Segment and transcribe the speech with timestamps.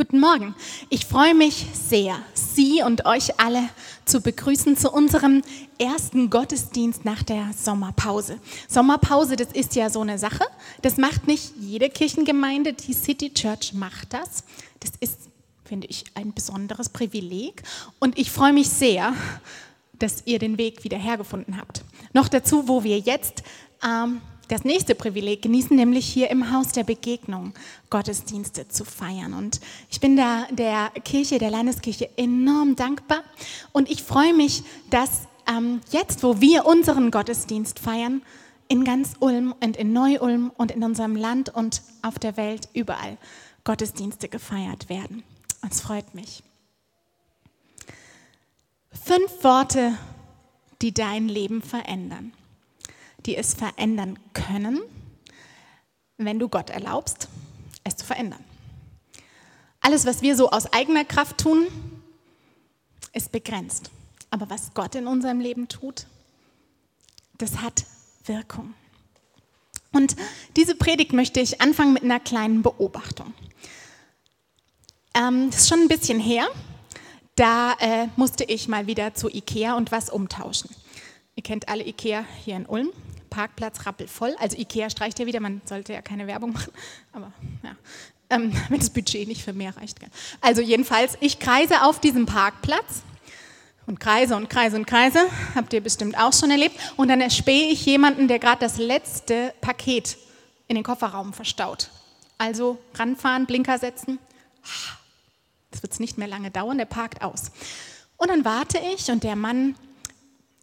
[0.00, 0.54] Guten Morgen.
[0.88, 3.68] Ich freue mich sehr, Sie und euch alle
[4.06, 5.42] zu begrüßen zu unserem
[5.78, 8.38] ersten Gottesdienst nach der Sommerpause.
[8.66, 10.46] Sommerpause, das ist ja so eine Sache.
[10.80, 12.72] Das macht nicht jede Kirchengemeinde.
[12.72, 14.44] Die City Church macht das.
[14.80, 15.18] Das ist,
[15.66, 17.62] finde ich, ein besonderes Privileg.
[17.98, 19.12] Und ich freue mich sehr,
[19.98, 21.84] dass ihr den Weg wieder hergefunden habt.
[22.14, 23.42] Noch dazu, wo wir jetzt
[23.84, 27.54] ähm, das nächste Privileg genießen, nämlich hier im Haus der Begegnung
[27.88, 29.32] Gottesdienste zu feiern.
[29.32, 33.22] Und ich bin da der Kirche, der Landeskirche enorm dankbar.
[33.70, 38.22] Und ich freue mich, dass ähm, jetzt, wo wir unseren Gottesdienst feiern,
[38.66, 43.18] in ganz Ulm und in Neu-Ulm und in unserem Land und auf der Welt überall
[43.62, 45.22] Gottesdienste gefeiert werden.
[45.68, 46.42] Es freut mich.
[48.92, 49.92] Fünf Worte,
[50.82, 52.32] die dein Leben verändern
[53.26, 54.80] die es verändern können,
[56.16, 57.28] wenn du Gott erlaubst,
[57.84, 58.44] es zu verändern.
[59.80, 61.66] Alles, was wir so aus eigener Kraft tun,
[63.12, 63.90] ist begrenzt.
[64.30, 66.06] Aber was Gott in unserem Leben tut,
[67.38, 67.84] das hat
[68.26, 68.74] Wirkung.
[69.92, 70.14] Und
[70.56, 73.34] diese Predigt möchte ich anfangen mit einer kleinen Beobachtung.
[75.14, 76.46] Ähm, das ist schon ein bisschen her.
[77.34, 80.70] Da äh, musste ich mal wieder zu Ikea und was umtauschen.
[81.34, 82.90] Ihr kennt alle Ikea hier in Ulm.
[83.30, 84.34] Parkplatz rappelvoll.
[84.38, 86.72] Also Ikea streicht ja wieder, man sollte ja keine Werbung machen,
[87.12, 87.76] aber ja,
[88.30, 89.98] ähm, wenn das Budget nicht für mehr reicht.
[90.40, 93.02] Also jedenfalls, ich kreise auf diesem Parkplatz
[93.86, 95.20] und kreise und kreise und kreise,
[95.54, 96.78] habt ihr bestimmt auch schon erlebt.
[96.96, 100.16] Und dann erspähe ich jemanden, der gerade das letzte Paket
[100.68, 101.90] in den Kofferraum verstaut.
[102.38, 104.18] Also ranfahren, Blinker setzen.
[105.70, 107.50] Das wird es nicht mehr lange dauern, der parkt aus.
[108.16, 109.74] Und dann warte ich und der Mann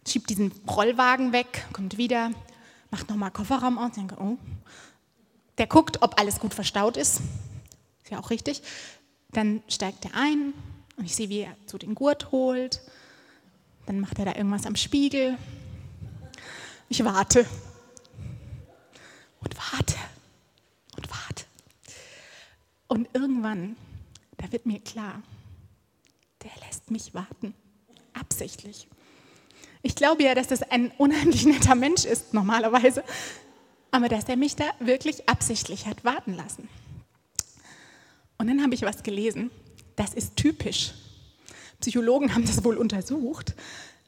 [0.06, 2.30] schiebt diesen Rollwagen weg, kommt wieder,
[2.90, 4.38] macht nochmal Kofferraum aus, denke, oh.
[5.58, 7.20] Der guckt, ob alles gut verstaut ist.
[8.02, 8.62] Ist ja auch richtig.
[9.32, 10.54] Dann steigt er ein
[10.96, 12.80] und ich sehe, wie er so den Gurt holt.
[13.86, 15.36] Dann macht er da irgendwas am Spiegel.
[16.88, 17.44] Ich warte
[19.40, 19.94] und warte
[20.96, 21.44] und warte.
[22.86, 23.76] Und irgendwann,
[24.38, 25.22] da wird mir klar,
[26.42, 27.54] der lässt mich warten.
[28.14, 28.88] Absichtlich.
[29.82, 33.04] Ich glaube ja, dass das ein unheimlich netter Mensch ist, normalerweise,
[33.90, 36.68] aber dass er mich da wirklich absichtlich hat warten lassen.
[38.38, 39.50] Und dann habe ich was gelesen,
[39.96, 40.92] das ist typisch.
[41.80, 43.54] Psychologen haben das wohl untersucht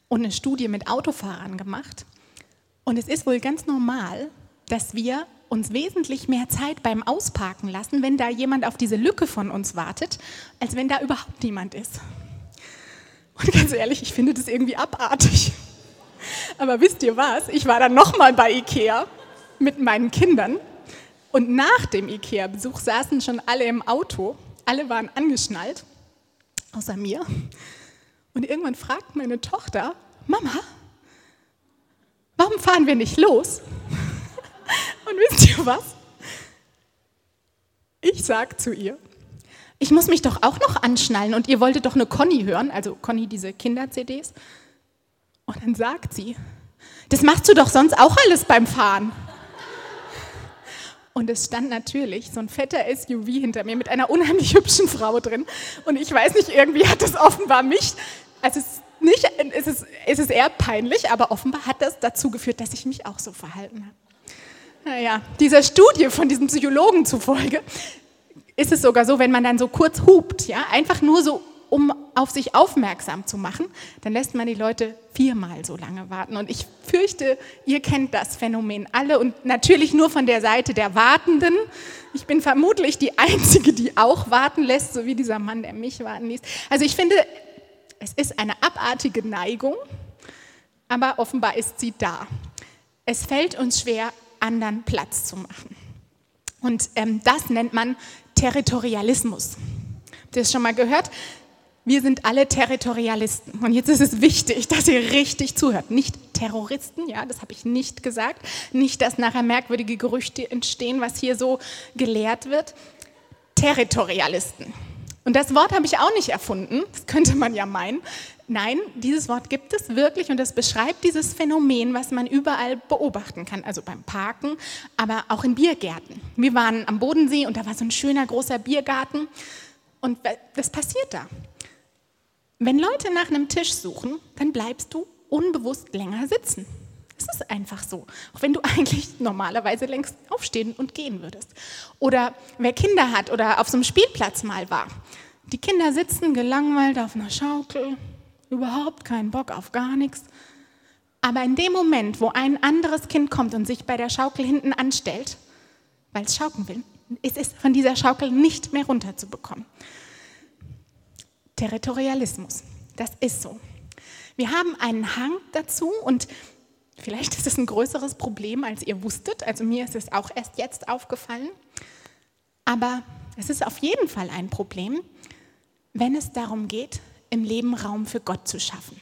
[0.09, 2.05] und eine Studie mit Autofahrern gemacht.
[2.85, 4.31] Und es ist wohl ganz normal,
[4.69, 9.27] dass wir uns wesentlich mehr Zeit beim Ausparken lassen, wenn da jemand auf diese Lücke
[9.27, 10.19] von uns wartet,
[10.61, 12.01] als wenn da überhaupt niemand ist.
[13.41, 15.53] Und ganz ehrlich, ich finde das irgendwie abartig.
[16.59, 17.49] Aber wisst ihr was?
[17.49, 19.07] Ich war dann nochmal bei Ikea
[19.59, 20.59] mit meinen Kindern
[21.33, 24.37] und nach dem Ikea-Besuch saßen schon alle im Auto.
[24.67, 25.85] Alle waren angeschnallt,
[26.73, 27.25] außer mir.
[28.35, 29.95] Und irgendwann fragt meine Tochter,
[30.27, 30.53] Mama,
[32.37, 33.63] warum fahren wir nicht los?
[35.09, 35.85] Und wisst ihr was?
[38.01, 38.99] Ich sag zu ihr,
[39.81, 42.95] ich muss mich doch auch noch anschnallen und ihr wolltet doch eine Conny hören, also
[42.95, 44.35] Conny diese Kinder-CDs.
[45.47, 46.37] Und dann sagt sie,
[47.09, 49.11] das machst du doch sonst auch alles beim Fahren.
[51.15, 55.19] Und es stand natürlich so ein fetter SUV hinter mir mit einer unheimlich hübschen Frau
[55.19, 55.47] drin.
[55.87, 57.95] Und ich weiß nicht, irgendwie hat das offenbar mich,
[58.43, 62.61] also es nicht, es ist, es ist eher peinlich, aber offenbar hat das dazu geführt,
[62.61, 63.95] dass ich mich auch so verhalten habe.
[64.85, 67.63] Naja, dieser Studie von diesem Psychologen zufolge
[68.61, 71.41] ist es sogar so, wenn man dann so kurz hupt, ja, einfach nur so,
[71.71, 73.67] um auf sich aufmerksam zu machen,
[74.03, 76.37] dann lässt man die Leute viermal so lange warten.
[76.37, 80.95] Und ich fürchte, ihr kennt das Phänomen alle und natürlich nur von der Seite der
[80.95, 81.55] Wartenden.
[82.13, 86.01] Ich bin vermutlich die Einzige, die auch warten lässt, so wie dieser Mann, der mich
[86.01, 86.43] warten ließ.
[86.69, 87.15] Also ich finde,
[87.99, 89.77] es ist eine abartige Neigung,
[90.89, 92.27] aber offenbar ist sie da.
[93.07, 95.77] Es fällt uns schwer, anderen Platz zu machen.
[96.61, 97.97] Und ähm, das nennt man
[98.41, 99.59] Territorialismus.
[100.23, 101.11] Habt ihr das schon mal gehört?
[101.85, 103.61] Wir sind alle Territorialisten.
[103.61, 105.91] Und jetzt ist es wichtig, dass ihr richtig zuhört.
[105.91, 108.41] Nicht Terroristen, ja, das habe ich nicht gesagt.
[108.73, 111.59] Nicht, dass nachher merkwürdige Gerüchte entstehen, was hier so
[111.97, 112.75] gelehrt wird.
[113.57, 114.73] Territorialisten.
[115.27, 116.83] Und das Wort habe ich auch nicht erfunden.
[116.93, 118.01] Das könnte man ja meinen.
[118.53, 123.45] Nein, dieses Wort gibt es wirklich und es beschreibt dieses Phänomen, was man überall beobachten
[123.45, 124.57] kann, also beim Parken,
[124.97, 126.21] aber auch in Biergärten.
[126.35, 129.29] Wir waren am Bodensee und da war so ein schöner großer Biergarten
[130.01, 130.19] und
[130.57, 131.29] was passiert da?
[132.59, 136.67] Wenn Leute nach einem Tisch suchen, dann bleibst du unbewusst länger sitzen.
[137.17, 138.05] Es ist einfach so.
[138.35, 141.51] Auch wenn du eigentlich normalerweise längst aufstehen und gehen würdest.
[142.01, 144.89] Oder wer Kinder hat oder auf so einem Spielplatz mal war.
[145.53, 147.97] Die Kinder sitzen gelangweilt auf einer Schaukel,
[148.51, 150.25] überhaupt keinen Bock auf gar nichts.
[151.23, 154.73] Aber in dem Moment, wo ein anderes Kind kommt und sich bei der Schaukel hinten
[154.73, 155.37] anstellt,
[156.13, 156.83] weil es schaukeln will,
[157.23, 159.65] ist es von dieser Schaukel nicht mehr runterzubekommen.
[161.57, 162.63] Territorialismus,
[162.97, 163.61] das ist so.
[164.37, 166.27] Wir haben einen Hang dazu und
[166.97, 169.43] vielleicht ist es ein größeres Problem, als ihr wusstet.
[169.47, 171.51] Also mir ist es auch erst jetzt aufgefallen.
[172.65, 173.03] Aber
[173.37, 175.01] es ist auf jeden Fall ein Problem,
[175.93, 177.01] wenn es darum geht,
[177.31, 179.01] im Leben Raum für Gott zu schaffen.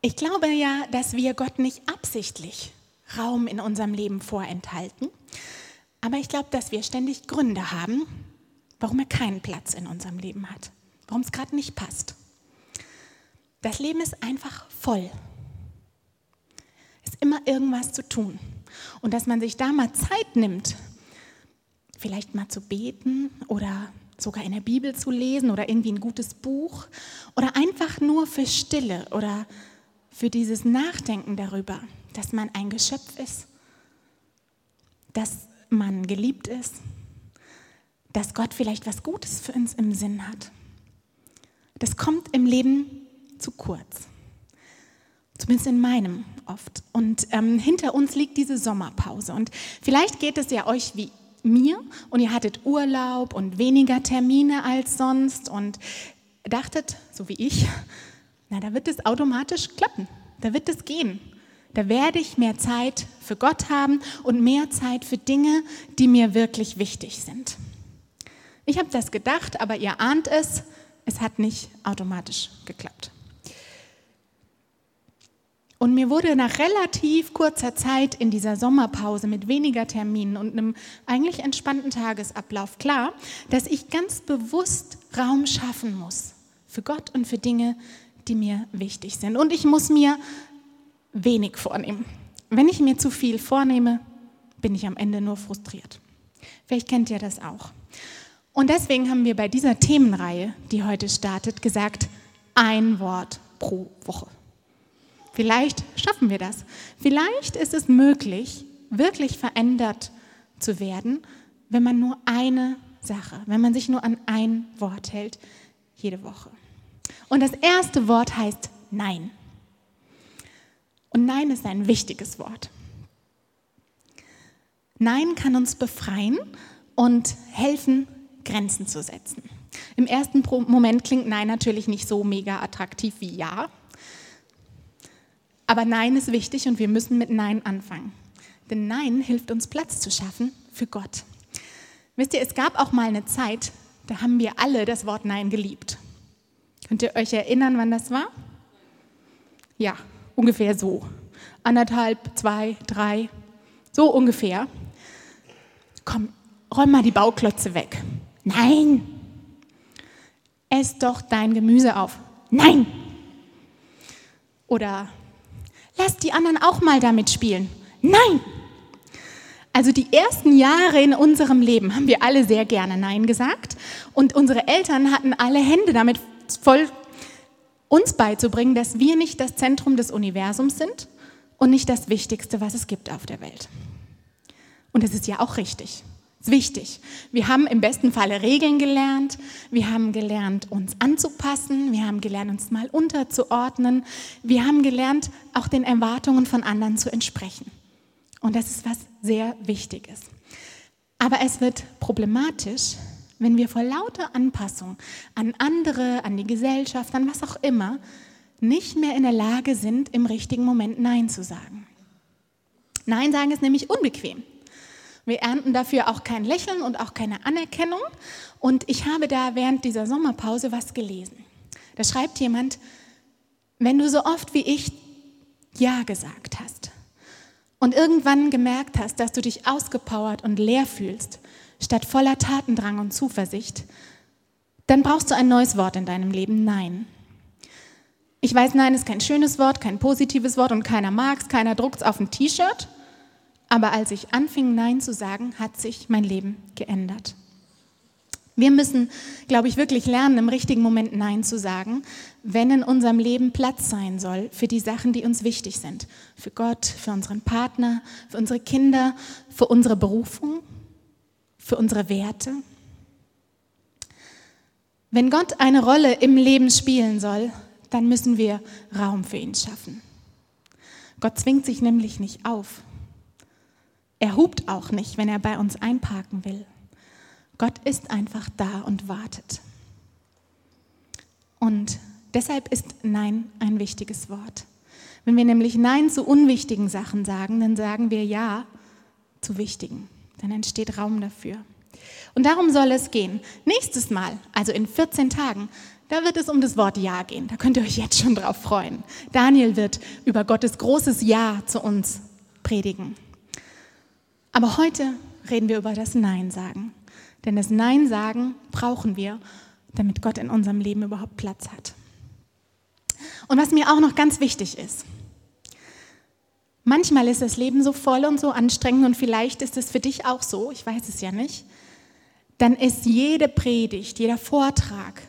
[0.00, 2.72] Ich glaube ja, dass wir Gott nicht absichtlich
[3.16, 5.08] Raum in unserem Leben vorenthalten,
[6.02, 8.02] aber ich glaube, dass wir ständig Gründe haben,
[8.78, 10.70] warum er keinen Platz in unserem Leben hat,
[11.08, 12.14] warum es gerade nicht passt.
[13.62, 15.10] Das Leben ist einfach voll.
[17.02, 18.38] Es ist immer irgendwas zu tun.
[19.00, 20.76] Und dass man sich da mal Zeit nimmt,
[21.98, 23.90] vielleicht mal zu beten oder
[24.20, 26.86] sogar in der Bibel zu lesen oder irgendwie ein gutes Buch
[27.36, 29.46] oder einfach nur für Stille oder
[30.10, 31.80] für dieses Nachdenken darüber,
[32.12, 33.46] dass man ein Geschöpf ist,
[35.12, 36.74] dass man geliebt ist,
[38.12, 40.52] dass Gott vielleicht was Gutes für uns im Sinn hat.
[41.78, 43.06] Das kommt im Leben
[43.38, 44.06] zu kurz.
[45.36, 46.84] Zumindest in meinem oft.
[46.92, 49.34] Und ähm, hinter uns liegt diese Sommerpause.
[49.34, 49.50] Und
[49.82, 51.10] vielleicht geht es ja euch wie
[51.44, 51.78] mir
[52.10, 55.78] und ihr hattet Urlaub und weniger Termine als sonst und
[56.44, 57.66] dachtet, so wie ich,
[58.50, 60.08] na, da wird es automatisch klappen.
[60.40, 61.20] Da wird es gehen.
[61.72, 65.62] Da werde ich mehr Zeit für Gott haben und mehr Zeit für Dinge,
[65.98, 67.56] die mir wirklich wichtig sind.
[68.64, 70.62] Ich habe das gedacht, aber ihr ahnt es,
[71.04, 73.10] es hat nicht automatisch geklappt.
[75.78, 80.74] Und mir wurde nach relativ kurzer Zeit in dieser Sommerpause mit weniger Terminen und einem
[81.06, 83.12] eigentlich entspannten Tagesablauf klar,
[83.50, 86.34] dass ich ganz bewusst Raum schaffen muss
[86.66, 87.76] für Gott und für Dinge,
[88.28, 89.36] die mir wichtig sind.
[89.36, 90.16] Und ich muss mir
[91.12, 92.04] wenig vornehmen.
[92.50, 94.00] Wenn ich mir zu viel vornehme,
[94.58, 96.00] bin ich am Ende nur frustriert.
[96.66, 97.70] Vielleicht kennt ihr das auch.
[98.52, 102.08] Und deswegen haben wir bei dieser Themenreihe, die heute startet, gesagt,
[102.54, 104.28] ein Wort pro Woche.
[105.34, 106.64] Vielleicht schaffen wir das.
[106.96, 110.12] Vielleicht ist es möglich, wirklich verändert
[110.60, 111.22] zu werden,
[111.68, 115.40] wenn man nur eine Sache, wenn man sich nur an ein Wort hält,
[115.96, 116.50] jede Woche.
[117.28, 119.30] Und das erste Wort heißt Nein.
[121.10, 122.70] Und Nein ist ein wichtiges Wort.
[124.98, 126.38] Nein kann uns befreien
[126.94, 128.06] und helfen,
[128.44, 129.42] Grenzen zu setzen.
[129.96, 133.68] Im ersten Moment klingt Nein natürlich nicht so mega attraktiv wie Ja.
[135.66, 138.12] Aber Nein ist wichtig und wir müssen mit Nein anfangen.
[138.70, 141.24] Denn Nein hilft uns Platz zu schaffen für Gott.
[142.16, 143.72] Wisst ihr, es gab auch mal eine Zeit,
[144.06, 145.98] da haben wir alle das Wort Nein geliebt.
[146.88, 148.28] Könnt ihr euch erinnern, wann das war?
[149.78, 149.96] Ja,
[150.36, 151.02] ungefähr so.
[151.62, 153.28] Anderthalb, zwei, drei,
[153.90, 154.66] so ungefähr.
[156.04, 156.28] Komm,
[156.74, 158.02] räum mal die Bauklötze weg.
[158.44, 159.06] Nein.
[160.68, 162.18] Ess doch dein Gemüse auf.
[162.50, 162.86] Nein.
[164.66, 165.08] Oder
[165.96, 167.70] lass die anderen auch mal damit spielen.
[168.02, 168.40] Nein.
[169.72, 173.76] Also die ersten Jahre in unserem Leben haben wir alle sehr gerne Nein gesagt
[174.12, 176.20] und unsere Eltern hatten alle Hände damit
[176.62, 176.88] voll,
[177.88, 181.08] uns beizubringen, dass wir nicht das Zentrum des Universums sind
[181.58, 183.68] und nicht das Wichtigste, was es gibt auf der Welt.
[184.92, 186.04] Und das ist ja auch richtig.
[186.44, 187.00] Ist wichtig.
[187.32, 189.38] Wir haben im besten Falle Regeln gelernt.
[189.70, 191.90] Wir haben gelernt, uns anzupassen.
[191.90, 194.04] Wir haben gelernt, uns mal unterzuordnen.
[194.42, 197.70] Wir haben gelernt, auch den Erwartungen von anderen zu entsprechen.
[198.42, 200.20] Und das ist was sehr Wichtiges.
[201.18, 202.96] Aber es wird problematisch,
[203.38, 204.98] wenn wir vor lauter Anpassung
[205.34, 208.00] an andere, an die Gesellschaft, an was auch immer,
[208.60, 211.86] nicht mehr in der Lage sind, im richtigen Moment Nein zu sagen.
[213.06, 214.42] Nein sagen ist nämlich unbequem.
[215.24, 218.00] Wir ernten dafür auch kein Lächeln und auch keine Anerkennung.
[218.58, 221.44] Und ich habe da während dieser Sommerpause was gelesen.
[221.96, 222.78] Da schreibt jemand,
[223.78, 224.92] wenn du so oft wie ich
[225.76, 226.90] Ja gesagt hast
[227.78, 231.38] und irgendwann gemerkt hast, dass du dich ausgepowert und leer fühlst,
[231.80, 233.84] statt voller Tatendrang und Zuversicht,
[234.86, 237.06] dann brauchst du ein neues Wort in deinem Leben, Nein.
[238.40, 241.74] Ich weiß, Nein ist kein schönes Wort, kein positives Wort und keiner mag es, keiner
[241.74, 242.88] druckt es auf ein T-Shirt.
[243.68, 247.34] Aber als ich anfing, Nein zu sagen, hat sich mein Leben geändert.
[248.56, 249.10] Wir müssen,
[249.48, 252.02] glaube ich, wirklich lernen, im richtigen Moment Nein zu sagen,
[252.44, 256.06] wenn in unserem Leben Platz sein soll für die Sachen, die uns wichtig sind.
[256.36, 259.16] Für Gott, für unseren Partner, für unsere Kinder,
[259.48, 260.60] für unsere Berufung,
[261.58, 262.52] für unsere Werte.
[265.10, 267.50] Wenn Gott eine Rolle im Leben spielen soll,
[267.90, 268.60] dann müssen wir
[268.96, 270.00] Raum für ihn schaffen.
[271.18, 272.82] Gott zwingt sich nämlich nicht auf.
[274.18, 276.64] Er hupt auch nicht, wenn er bei uns einparken will.
[277.58, 279.60] Gott ist einfach da und wartet.
[281.58, 281.98] Und
[282.34, 284.64] deshalb ist Nein ein wichtiges Wort.
[285.24, 288.66] Wenn wir nämlich Nein zu unwichtigen Sachen sagen, dann sagen wir Ja
[289.40, 290.08] zu wichtigen.
[290.40, 291.56] Dann entsteht Raum dafür.
[292.34, 293.40] Und darum soll es gehen.
[293.64, 295.68] Nächstes Mal, also in 14 Tagen,
[296.08, 297.48] da wird es um das Wort Ja gehen.
[297.48, 299.02] Da könnt ihr euch jetzt schon drauf freuen.
[299.32, 302.20] Daniel wird über Gottes großes Ja zu uns
[302.62, 303.16] predigen.
[304.54, 305.14] Aber heute
[305.50, 306.94] reden wir über das Nein sagen.
[307.44, 309.40] Denn das Nein sagen brauchen wir,
[309.94, 311.94] damit Gott in unserem Leben überhaupt Platz hat.
[313.48, 315.04] Und was mir auch noch ganz wichtig ist,
[316.84, 320.24] manchmal ist das Leben so voll und so anstrengend und vielleicht ist es für dich
[320.24, 321.64] auch so, ich weiß es ja nicht,
[322.58, 325.20] dann ist jede Predigt, jeder Vortrag,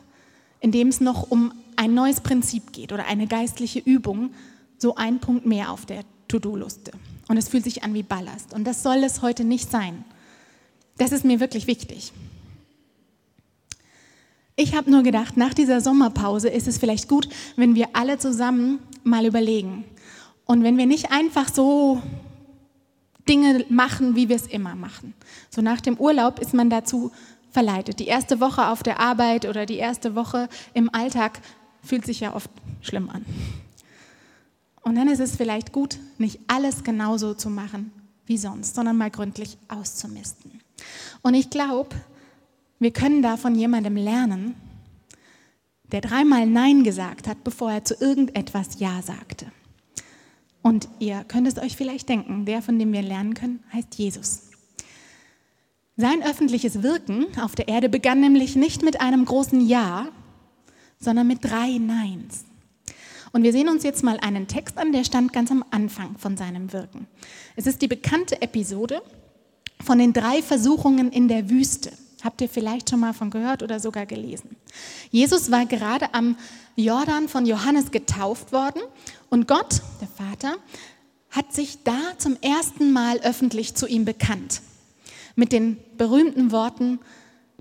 [0.59, 4.35] in dem es noch um ein neues Prinzip geht oder eine geistliche Übung,
[4.77, 6.91] so ein Punkt mehr auf der To-Do-Liste.
[7.27, 8.53] Und es fühlt sich an wie Ballast.
[8.53, 10.05] Und das soll es heute nicht sein.
[10.97, 12.13] Das ist mir wirklich wichtig.
[14.55, 17.27] Ich habe nur gedacht, nach dieser Sommerpause ist es vielleicht gut,
[17.57, 19.83] wenn wir alle zusammen mal überlegen.
[20.45, 22.01] Und wenn wir nicht einfach so
[23.27, 25.13] Dinge machen, wie wir es immer machen.
[25.49, 27.11] So nach dem Urlaub ist man dazu
[27.51, 27.99] verleitet.
[27.99, 31.41] Die erste Woche auf der Arbeit oder die erste Woche im Alltag
[31.83, 32.49] fühlt sich ja oft
[32.81, 33.25] schlimm an.
[34.85, 37.91] Und dann ist es vielleicht gut, nicht alles genauso zu machen
[38.27, 40.61] wie sonst, sondern mal gründlich auszumisten.
[41.23, 41.95] Und ich glaube,
[42.79, 44.55] wir können da von jemandem lernen,
[45.91, 49.47] der dreimal Nein gesagt hat, bevor er zu irgendetwas Ja sagte.
[50.61, 54.49] Und ihr könnt es euch vielleicht denken, der, von dem wir lernen können, heißt Jesus.
[55.97, 60.09] Sein öffentliches Wirken auf der Erde begann nämlich nicht mit einem großen Ja,
[60.99, 62.45] sondern mit drei Neins.
[63.35, 66.37] Und wir sehen uns jetzt mal einen Text an, der stand ganz am Anfang von
[66.37, 67.05] seinem Wirken.
[67.57, 69.01] Es ist die bekannte Episode
[69.83, 71.91] von den drei Versuchungen in der Wüste.
[72.23, 74.55] Habt ihr vielleicht schon mal von gehört oder sogar gelesen.
[75.11, 76.37] Jesus war gerade am
[76.77, 78.81] Jordan von Johannes getauft worden
[79.29, 80.55] und Gott, der Vater,
[81.29, 84.61] hat sich da zum ersten Mal öffentlich zu ihm bekannt.
[85.35, 86.99] Mit den berühmten Worten,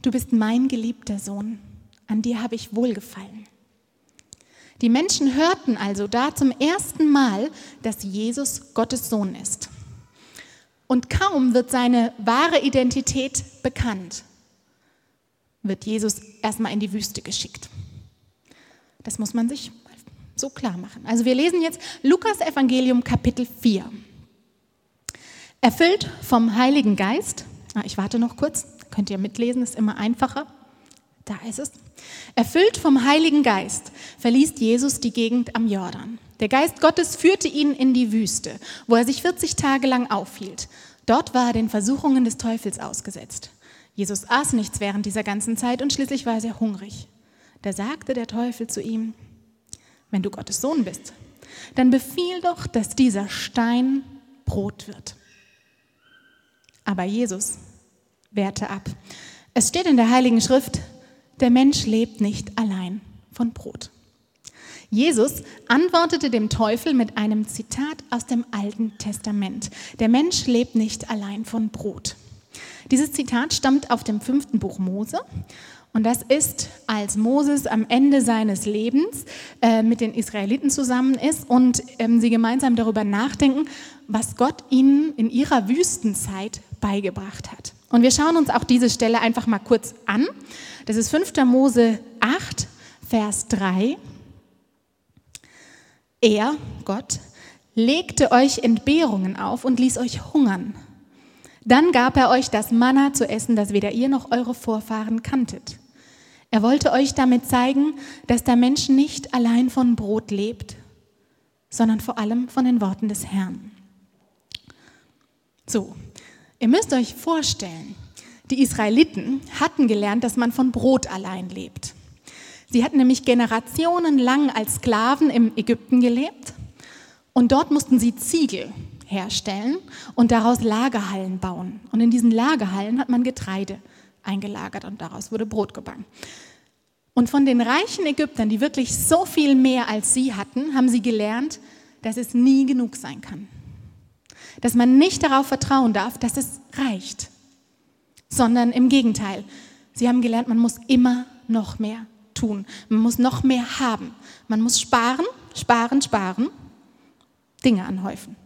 [0.02, 1.58] du bist mein geliebter Sohn,
[2.06, 3.48] an dir habe ich wohlgefallen.
[4.80, 7.50] Die Menschen hörten also da zum ersten Mal,
[7.82, 9.68] dass Jesus Gottes Sohn ist.
[10.86, 14.24] Und kaum wird seine wahre Identität bekannt,
[15.62, 17.70] wird Jesus erstmal in die Wüste geschickt.
[19.02, 19.72] Das muss man sich
[20.36, 21.06] so klar machen.
[21.06, 23.90] Also wir lesen jetzt Lukas Evangelium Kapitel 4.
[25.60, 30.46] Erfüllt vom Heiligen Geist, ah, ich warte noch kurz, könnt ihr mitlesen, ist immer einfacher.
[31.24, 31.72] Da ist es.
[32.34, 36.18] Erfüllt vom Heiligen Geist verließ Jesus die Gegend am Jordan.
[36.40, 40.68] Der Geist Gottes führte ihn in die Wüste, wo er sich 40 Tage lang aufhielt.
[41.06, 43.50] Dort war er den Versuchungen des Teufels ausgesetzt.
[43.94, 47.08] Jesus aß nichts während dieser ganzen Zeit und schließlich war er sehr hungrig.
[47.62, 49.14] Da sagte der Teufel zu ihm,
[50.10, 51.12] wenn du Gottes Sohn bist,
[51.76, 54.02] dann befiehl doch, dass dieser Stein
[54.44, 55.16] Brot wird.
[56.84, 57.58] Aber Jesus
[58.30, 58.82] wehrte ab.
[59.54, 60.80] Es steht in der Heiligen Schrift,
[61.40, 63.00] der Mensch lebt nicht allein
[63.32, 63.90] von Brot.
[64.90, 69.70] Jesus antwortete dem Teufel mit einem Zitat aus dem Alten Testament.
[69.98, 72.16] Der Mensch lebt nicht allein von Brot.
[72.90, 75.18] Dieses Zitat stammt auf dem fünften Buch Mose
[75.94, 79.24] und das ist, als Moses am Ende seines Lebens
[79.62, 83.68] äh, mit den Israeliten zusammen ist und ähm, sie gemeinsam darüber nachdenken,
[84.08, 87.74] was Gott ihnen in ihrer Wüstenzeit beigebracht hat.
[87.94, 90.26] Und wir schauen uns auch diese Stelle einfach mal kurz an.
[90.84, 91.32] Das ist 5.
[91.44, 92.66] Mose 8,
[93.08, 93.96] Vers 3.
[96.20, 97.20] Er, Gott,
[97.76, 100.74] legte euch Entbehrungen auf und ließ euch hungern.
[101.64, 105.78] Dann gab er euch das Manna zu essen, das weder ihr noch eure Vorfahren kanntet.
[106.50, 107.94] Er wollte euch damit zeigen,
[108.26, 110.74] dass der Mensch nicht allein von Brot lebt,
[111.70, 113.70] sondern vor allem von den Worten des Herrn.
[115.64, 115.94] So,
[116.64, 117.94] ihr müsst euch vorstellen,
[118.50, 121.92] die Israeliten hatten gelernt, dass man von Brot allein lebt.
[122.70, 126.54] Sie hatten nämlich generationenlang als Sklaven im Ägypten gelebt
[127.34, 128.72] und dort mussten sie Ziegel
[129.04, 129.76] herstellen
[130.14, 131.80] und daraus Lagerhallen bauen.
[131.92, 133.78] Und in diesen Lagerhallen hat man Getreide
[134.22, 136.06] eingelagert und daraus wurde Brot gebacken.
[137.12, 141.02] Und von den reichen Ägyptern, die wirklich so viel mehr als sie hatten, haben sie
[141.02, 141.60] gelernt,
[142.00, 143.48] dass es nie genug sein kann.
[144.60, 147.30] Dass man nicht darauf vertrauen darf, dass es reicht,
[148.28, 149.44] sondern im Gegenteil.
[149.92, 152.66] Sie haben gelernt, man muss immer noch mehr tun.
[152.88, 154.14] Man muss noch mehr haben.
[154.48, 156.50] Man muss sparen, sparen, sparen,
[157.64, 158.36] Dinge anhäufen.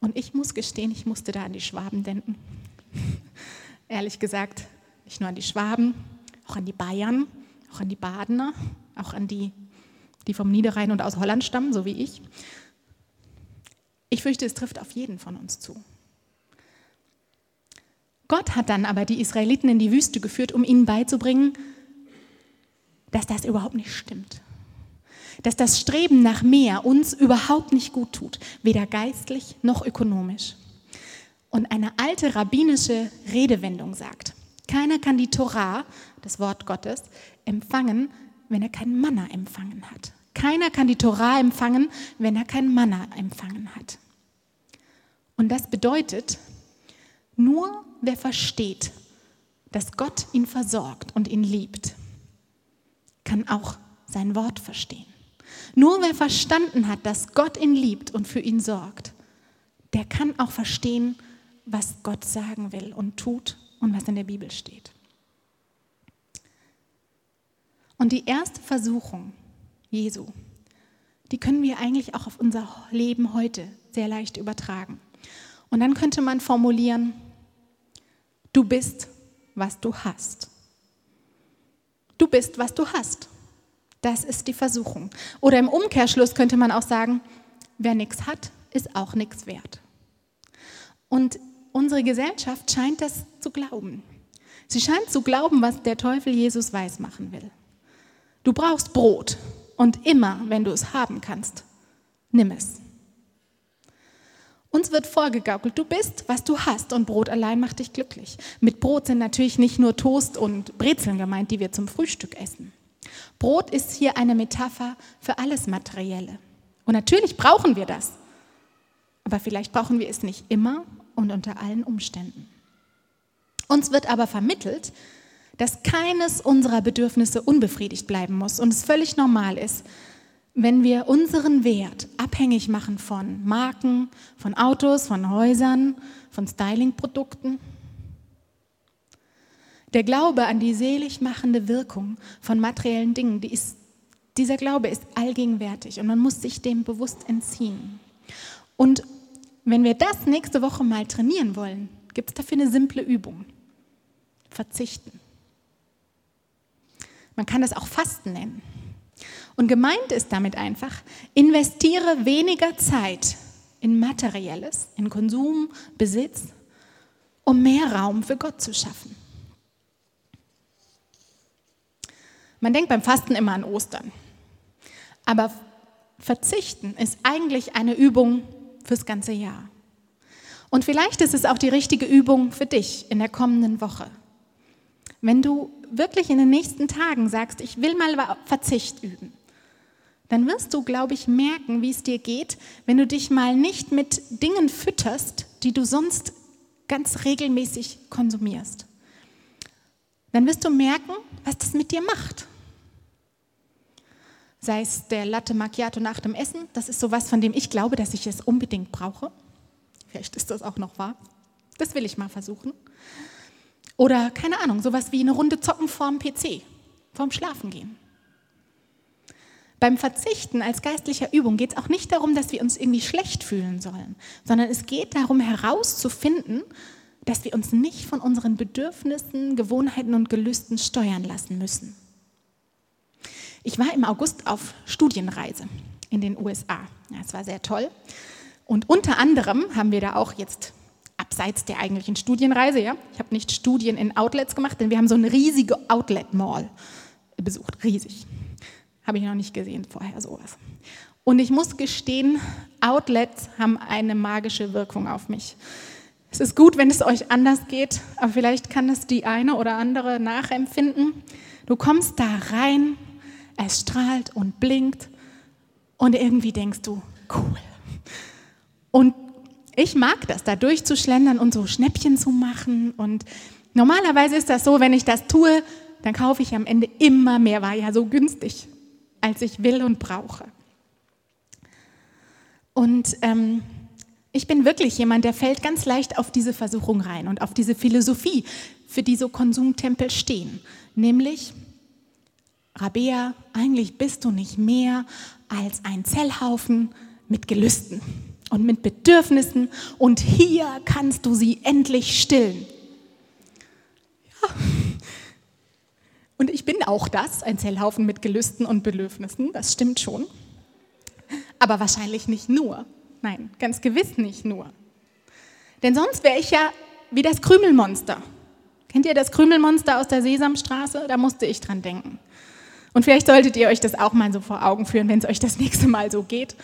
[0.00, 2.36] Und ich muss gestehen, ich musste da an die Schwaben denken.
[3.88, 4.64] Ehrlich gesagt,
[5.04, 5.94] nicht nur an die Schwaben,
[6.46, 7.26] auch an die Bayern,
[7.72, 8.52] auch an die Badener,
[8.96, 9.52] auch an die,
[10.26, 12.22] die vom Niederrhein und aus Holland stammen, so wie ich.
[14.10, 15.76] Ich fürchte, es trifft auf jeden von uns zu.
[18.28, 21.52] Gott hat dann aber die Israeliten in die Wüste geführt, um ihnen beizubringen,
[23.10, 24.40] dass das überhaupt nicht stimmt.
[25.42, 30.56] Dass das Streben nach mehr uns überhaupt nicht gut tut, weder geistlich noch ökonomisch.
[31.50, 34.34] Und eine alte rabbinische Redewendung sagt,
[34.66, 35.84] keiner kann die Torah,
[36.22, 37.02] das Wort Gottes,
[37.44, 38.10] empfangen,
[38.48, 40.12] wenn er kein Manna empfangen hat.
[40.34, 43.98] Keiner kann die Torah empfangen, wenn er kein Manna empfangen hat.
[45.36, 46.38] Und das bedeutet,
[47.36, 48.92] nur wer versteht,
[49.70, 51.94] dass Gott ihn versorgt und ihn liebt,
[53.24, 53.76] kann auch
[54.06, 55.06] sein Wort verstehen.
[55.74, 59.12] Nur wer verstanden hat, dass Gott ihn liebt und für ihn sorgt,
[59.92, 61.16] der kann auch verstehen,
[61.64, 64.92] was Gott sagen will und tut und was in der Bibel steht.
[67.96, 69.32] Und die erste Versuchung
[69.94, 70.26] Jesu,
[71.30, 75.00] die können wir eigentlich auch auf unser Leben heute sehr leicht übertragen.
[75.70, 77.14] Und dann könnte man formulieren,
[78.52, 79.08] du bist,
[79.54, 80.48] was du hast.
[82.18, 83.28] Du bist, was du hast.
[84.00, 85.10] Das ist die Versuchung.
[85.40, 87.20] Oder im Umkehrschluss könnte man auch sagen,
[87.78, 89.80] wer nichts hat, ist auch nichts wert.
[91.08, 91.38] Und
[91.72, 94.02] unsere Gesellschaft scheint das zu glauben.
[94.68, 97.50] Sie scheint zu glauben, was der Teufel Jesus weismachen will.
[98.42, 99.38] Du brauchst Brot
[99.76, 101.64] und immer, wenn du es haben kannst,
[102.30, 102.80] nimm es.
[104.70, 108.38] Uns wird vorgegaukelt, du bist, was du hast und Brot allein macht dich glücklich.
[108.60, 112.72] Mit Brot sind natürlich nicht nur Toast und Brezeln gemeint, die wir zum Frühstück essen.
[113.38, 116.40] Brot ist hier eine Metapher für alles Materielle.
[116.84, 118.12] Und natürlich brauchen wir das.
[119.22, 120.84] Aber vielleicht brauchen wir es nicht immer
[121.14, 122.48] und unter allen Umständen.
[123.68, 124.92] Uns wird aber vermittelt,
[125.56, 129.84] dass keines unserer Bedürfnisse unbefriedigt bleiben muss und es völlig normal ist,
[130.54, 135.96] wenn wir unseren Wert abhängig machen von Marken, von Autos, von Häusern,
[136.30, 137.58] von Stylingprodukten.
[139.92, 143.76] Der Glaube an die selig machende Wirkung von materiellen Dingen, die ist,
[144.36, 148.00] dieser Glaube ist allgegenwärtig und man muss sich dem bewusst entziehen.
[148.76, 149.02] Und
[149.64, 153.44] wenn wir das nächste Woche mal trainieren wollen, gibt es dafür eine simple Übung.
[154.50, 155.23] Verzichten.
[157.36, 158.62] Man kann das auch Fasten nennen.
[159.56, 161.02] Und gemeint ist damit einfach,
[161.34, 163.36] investiere weniger Zeit
[163.80, 166.44] in Materielles, in Konsum, Besitz,
[167.44, 169.14] um mehr Raum für Gott zu schaffen.
[172.60, 174.10] Man denkt beim Fasten immer an Ostern.
[175.26, 175.52] Aber
[176.18, 178.42] Verzichten ist eigentlich eine Übung
[178.84, 179.68] fürs ganze Jahr.
[180.70, 184.10] Und vielleicht ist es auch die richtige Übung für dich in der kommenden Woche.
[185.20, 189.32] Wenn du wirklich in den nächsten Tagen sagst, ich will mal Verzicht üben,
[190.28, 193.92] dann wirst du, glaube ich, merken, wie es dir geht, wenn du dich mal nicht
[193.92, 196.32] mit Dingen fütterst, die du sonst
[196.88, 198.86] ganz regelmäßig konsumierst.
[200.32, 201.12] Dann wirst du merken,
[201.44, 202.46] was das mit dir macht.
[204.60, 207.96] Sei es der Latte Macchiato nach dem Essen, das ist sowas, von dem ich glaube,
[207.96, 209.30] dass ich es unbedingt brauche.
[210.08, 211.16] Vielleicht ist das auch noch wahr.
[211.78, 212.72] Das will ich mal versuchen.
[213.96, 216.62] Oder keine Ahnung, sowas wie eine Runde zocken vorm PC,
[217.12, 217.96] vorm Schlafengehen.
[219.80, 223.44] Beim Verzichten als geistlicher Übung geht es auch nicht darum, dass wir uns irgendwie schlecht
[223.44, 226.62] fühlen sollen, sondern es geht darum herauszufinden,
[227.24, 231.94] dass wir uns nicht von unseren Bedürfnissen, Gewohnheiten und Gelüsten steuern lassen müssen.
[233.62, 235.64] Ich war im August auf Studienreise
[236.10, 236.80] in den USA.
[237.20, 237.90] Es war sehr toll.
[238.66, 240.72] Und unter anderem haben wir da auch jetzt
[241.24, 245.08] abseits der eigentlichen Studienreise, ja, ich habe nicht Studien in Outlets gemacht, denn wir haben
[245.08, 246.68] so eine riesige Outlet Mall
[247.42, 248.26] besucht, riesig.
[249.06, 250.58] Habe ich noch nicht gesehen vorher sowas.
[251.24, 252.40] Und ich muss gestehen,
[252.80, 255.56] Outlets haben eine magische Wirkung auf mich.
[256.30, 259.76] Es ist gut, wenn es euch anders geht, aber vielleicht kann es die eine oder
[259.76, 261.14] andere nachempfinden.
[261.64, 262.98] Du kommst da rein,
[263.56, 265.08] es strahlt und blinkt
[265.96, 267.00] und irgendwie denkst du,
[267.34, 267.56] cool.
[268.90, 269.14] Und
[269.76, 273.24] ich mag das, da durchzuschlendern und so Schnäppchen zu machen und
[273.74, 275.62] Normalerweise ist das so, wenn ich das tue,
[276.02, 278.68] dann kaufe ich am Ende immer mehr, war ja so günstig,
[279.20, 280.44] als ich will und brauche.
[282.72, 283.62] Und ähm,
[284.32, 287.74] ich bin wirklich jemand, der fällt ganz leicht auf diese Versuchung rein und auf diese
[287.74, 288.44] Philosophie,
[288.86, 290.60] für die so Konsumtempel stehen.
[290.94, 291.52] Nämlich,
[292.76, 295.04] Rabea, eigentlich bist du nicht mehr
[295.48, 296.90] als ein Zellhaufen
[297.28, 298.00] mit Gelüsten
[298.54, 302.66] und mit Bedürfnissen und hier kannst du sie endlich stillen.
[304.42, 304.48] Ja,
[306.38, 310.26] und ich bin auch das, ein Zellhaufen mit Gelüsten und Bedürfnissen, das stimmt schon.
[311.58, 312.86] Aber wahrscheinlich nicht nur.
[313.22, 314.70] Nein, ganz gewiss nicht nur.
[315.82, 316.70] Denn sonst wäre ich ja
[317.10, 318.22] wie das Krümelmonster.
[318.88, 321.06] Kennt ihr das Krümelmonster aus der Sesamstraße?
[321.08, 322.18] Da musste ich dran denken.
[322.92, 325.40] Und vielleicht solltet ihr euch das auch mal so vor Augen führen, wenn es euch
[325.40, 326.54] das nächste Mal so geht.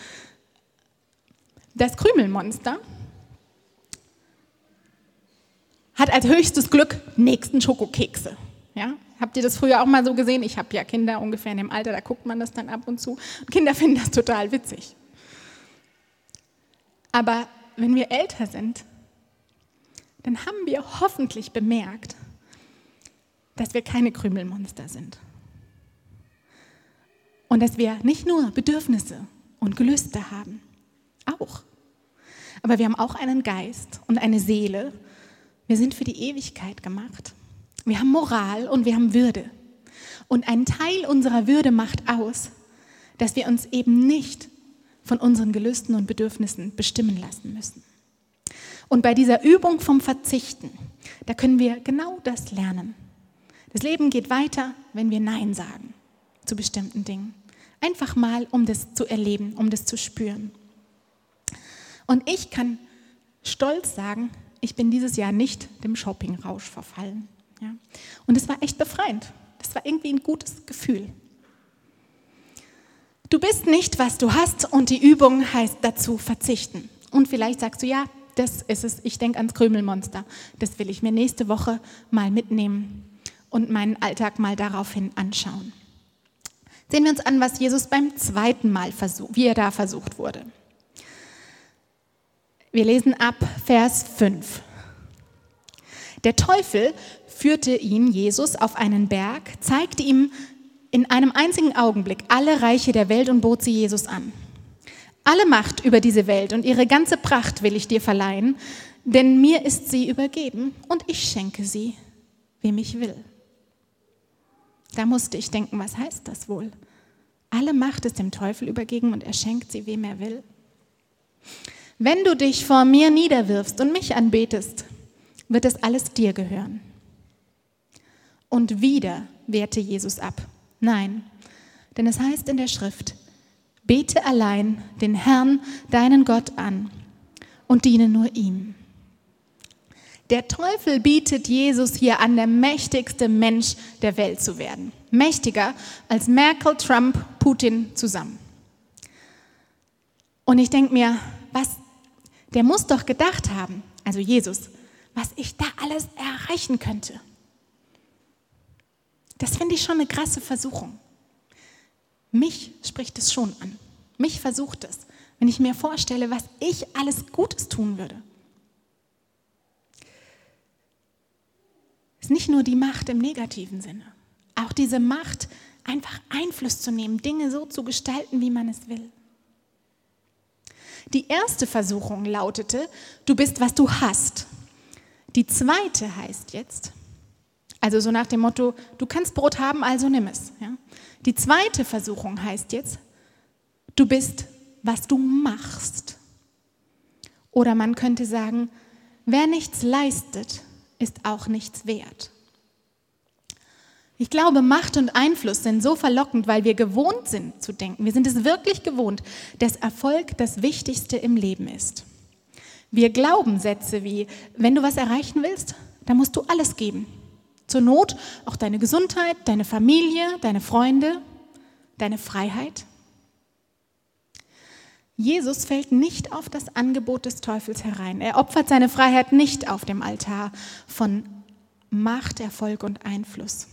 [1.81, 2.79] Das Krümelmonster
[5.95, 8.37] hat als höchstes Glück nächsten Schokokekse.
[8.75, 8.93] Ja?
[9.19, 10.43] Habt ihr das früher auch mal so gesehen?
[10.43, 13.01] Ich habe ja Kinder ungefähr in dem Alter, da guckt man das dann ab und
[13.01, 13.17] zu.
[13.49, 14.95] Kinder finden das total witzig.
[17.11, 18.85] Aber wenn wir älter sind,
[20.21, 22.15] dann haben wir hoffentlich bemerkt,
[23.55, 25.17] dass wir keine Krümelmonster sind.
[27.47, 29.25] Und dass wir nicht nur Bedürfnisse
[29.59, 30.61] und Gelüste haben,
[31.25, 31.63] auch.
[32.61, 34.93] Aber wir haben auch einen Geist und eine Seele.
[35.67, 37.33] Wir sind für die Ewigkeit gemacht.
[37.85, 39.49] Wir haben Moral und wir haben Würde.
[40.27, 42.51] Und ein Teil unserer Würde macht aus,
[43.17, 44.49] dass wir uns eben nicht
[45.03, 47.83] von unseren Gelüsten und Bedürfnissen bestimmen lassen müssen.
[48.87, 50.69] Und bei dieser Übung vom Verzichten,
[51.25, 52.93] da können wir genau das lernen.
[53.73, 55.93] Das Leben geht weiter, wenn wir Nein sagen
[56.45, 57.33] zu bestimmten Dingen.
[57.79, 60.51] Einfach mal, um das zu erleben, um das zu spüren.
[62.11, 62.77] Und ich kann
[63.41, 67.29] stolz sagen, ich bin dieses Jahr nicht dem Shoppingrausch verfallen.
[67.61, 67.73] Ja.
[68.25, 69.31] Und es war echt befreiend.
[69.59, 71.07] Das war irgendwie ein gutes Gefühl.
[73.29, 76.89] Du bist nicht, was du hast und die Übung heißt dazu verzichten.
[77.11, 78.03] Und vielleicht sagst du, ja,
[78.35, 80.25] das ist es, ich denke ans Krümelmonster.
[80.59, 83.05] Das will ich mir nächste Woche mal mitnehmen
[83.49, 85.71] und meinen Alltag mal daraufhin anschauen.
[86.91, 90.45] Sehen wir uns an, was Jesus beim zweiten Mal versucht, wie er da versucht wurde.
[92.73, 94.61] Wir lesen ab Vers 5.
[96.23, 96.93] Der Teufel
[97.27, 100.31] führte ihn, Jesus, auf einen Berg, zeigte ihm
[100.89, 104.31] in einem einzigen Augenblick alle Reiche der Welt und bot sie Jesus an.
[105.25, 108.55] Alle Macht über diese Welt und ihre ganze Pracht will ich dir verleihen,
[109.03, 111.95] denn mir ist sie übergeben und ich schenke sie,
[112.61, 113.15] wem ich will.
[114.95, 116.71] Da musste ich denken, was heißt das wohl?
[117.49, 120.41] Alle Macht ist dem Teufel übergeben und er schenkt sie, wem er will.
[122.03, 124.85] Wenn du dich vor mir niederwirfst und mich anbetest,
[125.49, 126.79] wird es alles dir gehören.
[128.49, 130.33] Und wieder wehrte Jesus ab.
[130.79, 131.23] Nein,
[131.95, 133.13] denn es heißt in der Schrift,
[133.83, 135.59] bete allein den Herrn,
[135.91, 136.89] deinen Gott an
[137.67, 138.73] und diene nur ihm.
[140.31, 144.91] Der Teufel bietet Jesus hier an, der mächtigste Mensch der Welt zu werden.
[145.11, 145.75] Mächtiger
[146.07, 148.39] als Merkel, Trump, Putin zusammen.
[150.45, 151.19] Und ich denke mir,
[151.51, 151.77] was,
[152.53, 154.69] der muss doch gedacht haben, also Jesus,
[155.13, 157.19] was ich da alles erreichen könnte.
[159.37, 160.99] Das finde ich schon eine krasse Versuchung.
[162.31, 163.77] Mich spricht es schon an.
[164.17, 164.99] Mich versucht es,
[165.39, 168.21] wenn ich mir vorstelle, was ich alles Gutes tun würde.
[172.19, 174.05] Es ist nicht nur die Macht im negativen Sinne,
[174.53, 175.47] auch diese Macht,
[175.83, 179.09] einfach Einfluss zu nehmen, Dinge so zu gestalten, wie man es will.
[181.13, 182.87] Die erste Versuchung lautete,
[183.25, 184.47] du bist, was du hast.
[185.35, 186.91] Die zweite heißt jetzt,
[187.79, 190.51] also so nach dem Motto, du kannst Brot haben, also nimm es.
[190.59, 190.73] Ja?
[191.25, 192.99] Die zweite Versuchung heißt jetzt,
[193.95, 194.45] du bist,
[194.83, 196.17] was du machst.
[197.51, 198.69] Oder man könnte sagen,
[199.25, 200.61] wer nichts leistet,
[200.99, 202.31] ist auch nichts wert.
[204.21, 208.05] Ich glaube, Macht und Einfluss sind so verlockend, weil wir gewohnt sind zu denken.
[208.05, 209.23] Wir sind es wirklich gewohnt,
[209.57, 212.05] dass Erfolg das Wichtigste im Leben ist.
[212.91, 215.73] Wir glauben Sätze wie, wenn du was erreichen willst,
[216.05, 217.07] dann musst du alles geben.
[217.65, 221.19] Zur Not auch deine Gesundheit, deine Familie, deine Freunde,
[221.97, 222.85] deine Freiheit.
[225.17, 228.21] Jesus fällt nicht auf das Angebot des Teufels herein.
[228.21, 230.51] Er opfert seine Freiheit nicht auf dem Altar
[230.85, 231.23] von
[231.89, 233.65] Macht, Erfolg und Einfluss.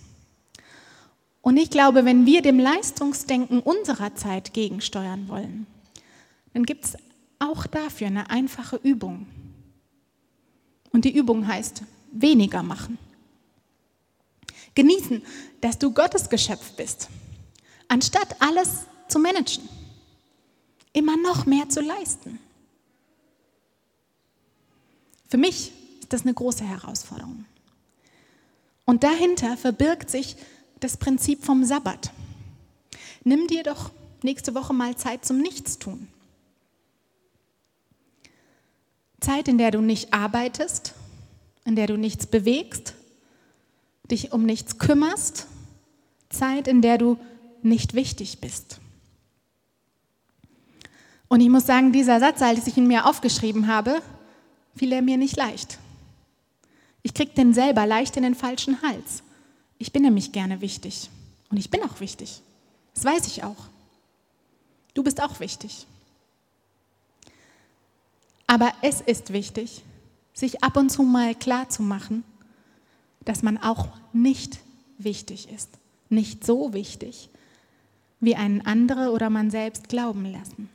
[1.49, 5.67] Und ich glaube, wenn wir dem Leistungsdenken unserer Zeit gegensteuern wollen,
[6.53, 6.97] dann gibt es
[7.39, 9.27] auch dafür eine einfache Übung.
[10.93, 12.99] Und die Übung heißt weniger machen
[14.75, 15.23] Genießen,
[15.63, 17.09] dass du Gottes Geschöpf bist,
[17.89, 19.67] anstatt alles zu managen,
[20.93, 22.39] immer noch mehr zu leisten.
[25.29, 27.47] Für mich ist das eine große Herausforderung.
[28.85, 30.37] Und dahinter verbirgt sich
[30.81, 32.13] das Prinzip vom Sabbat.
[33.25, 33.91] Nimm dir doch
[34.23, 36.09] nächste Woche mal Zeit zum Nichtstun.
[39.21, 40.95] Zeit, in der du nicht arbeitest,
[41.65, 42.95] in der du nichts bewegst,
[44.11, 45.47] dich um nichts kümmerst,
[46.31, 47.19] Zeit, in der du
[47.63, 48.81] nicht wichtig bist.
[51.29, 54.01] Und ich muss sagen, dieser Satz, als ich ihn mir aufgeschrieben habe,
[54.75, 55.79] fiel er mir nicht leicht.
[57.03, 59.23] Ich krieg den selber leicht in den falschen Hals.
[59.79, 61.09] Ich bin nämlich gerne wichtig.
[61.51, 62.43] Und ich bin auch wichtig.
[62.95, 63.69] Das weiß ich auch.
[64.95, 65.87] Du bist auch wichtig.
[68.47, 69.83] Aber es ist wichtig,
[70.33, 72.25] sich ab und zu mal klar zu machen,
[73.25, 74.59] dass man auch nicht
[74.99, 75.71] wichtig ist.
[76.09, 77.29] Nicht so wichtig,
[78.21, 80.69] wie einen andere oder man selbst glauben lassen.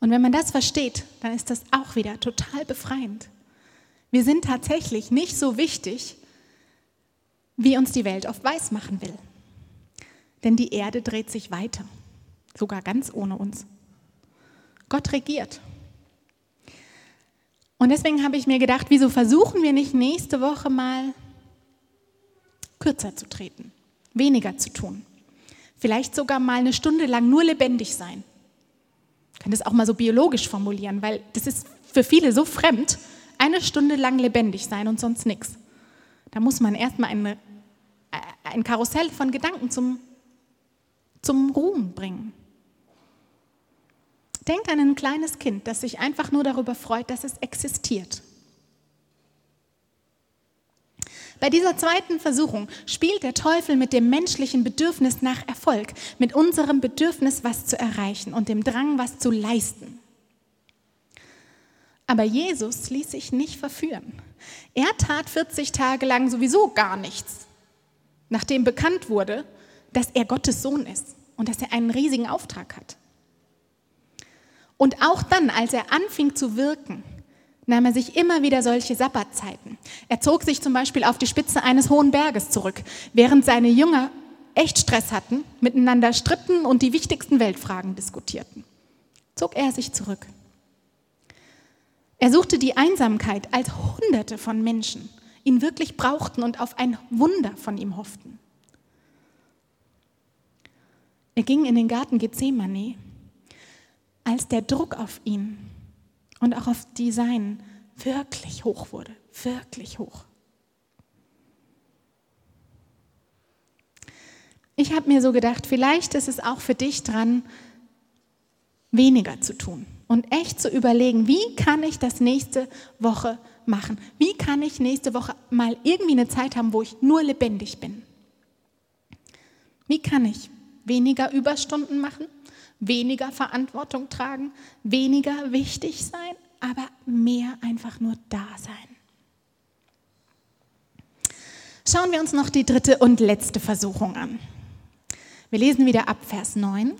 [0.00, 3.28] Und wenn man das versteht, dann ist das auch wieder total befreiend.
[4.14, 6.14] Wir sind tatsächlich nicht so wichtig,
[7.56, 9.12] wie uns die Welt oft weiß machen will.
[10.44, 11.84] Denn die Erde dreht sich weiter,
[12.56, 13.66] sogar ganz ohne uns.
[14.88, 15.60] Gott regiert.
[17.76, 21.12] Und deswegen habe ich mir gedacht, wieso versuchen wir nicht nächste Woche mal
[22.78, 23.72] kürzer zu treten,
[24.12, 25.04] weniger zu tun.
[25.76, 28.22] Vielleicht sogar mal eine Stunde lang nur lebendig sein
[29.44, 32.98] kann das auch mal so biologisch formulieren, weil das ist für viele so fremd,
[33.38, 35.54] eine Stunde lang lebendig sein und sonst nichts.
[36.30, 37.36] Da muss man erstmal eine,
[38.42, 39.98] ein Karussell von Gedanken zum,
[41.22, 42.32] zum Ruhen bringen.
[44.46, 48.22] Denk an ein kleines Kind, das sich einfach nur darüber freut, dass es existiert.
[51.40, 56.80] Bei dieser zweiten Versuchung spielt der Teufel mit dem menschlichen Bedürfnis nach Erfolg, mit unserem
[56.80, 59.98] Bedürfnis, was zu erreichen und dem Drang, was zu leisten.
[62.06, 64.20] Aber Jesus ließ sich nicht verführen.
[64.74, 67.46] Er tat 40 Tage lang sowieso gar nichts,
[68.28, 69.44] nachdem bekannt wurde,
[69.92, 72.96] dass er Gottes Sohn ist und dass er einen riesigen Auftrag hat.
[74.76, 77.02] Und auch dann, als er anfing zu wirken,
[77.66, 79.78] nahm er sich immer wieder solche Sabbatzeiten.
[80.08, 84.10] Er zog sich zum Beispiel auf die Spitze eines hohen Berges zurück, während seine Jünger
[84.54, 88.64] echt Stress hatten, miteinander stritten und die wichtigsten Weltfragen diskutierten.
[89.34, 90.26] Zog er sich zurück.
[92.24, 95.10] Er suchte die Einsamkeit, als Hunderte von Menschen
[95.44, 98.38] ihn wirklich brauchten und auf ein Wunder von ihm hofften.
[101.34, 102.94] Er ging in den Garten Gethsemane,
[104.24, 105.58] als der Druck auf ihn
[106.40, 107.62] und auch auf die Seinen
[107.94, 110.24] wirklich hoch wurde, wirklich hoch.
[114.76, 117.42] Ich habe mir so gedacht, vielleicht ist es auch für dich dran,
[118.92, 123.98] weniger zu tun und echt zu überlegen, wie kann ich das nächste Woche machen?
[124.18, 128.02] Wie kann ich nächste Woche mal irgendwie eine Zeit haben, wo ich nur lebendig bin?
[129.86, 130.50] Wie kann ich
[130.84, 132.26] weniger Überstunden machen?
[132.80, 138.74] weniger Verantwortung tragen, weniger wichtig sein, aber mehr einfach nur da sein.
[141.86, 144.38] Schauen wir uns noch die dritte und letzte Versuchung an.
[145.50, 146.92] Wir lesen wieder ab Vers 9.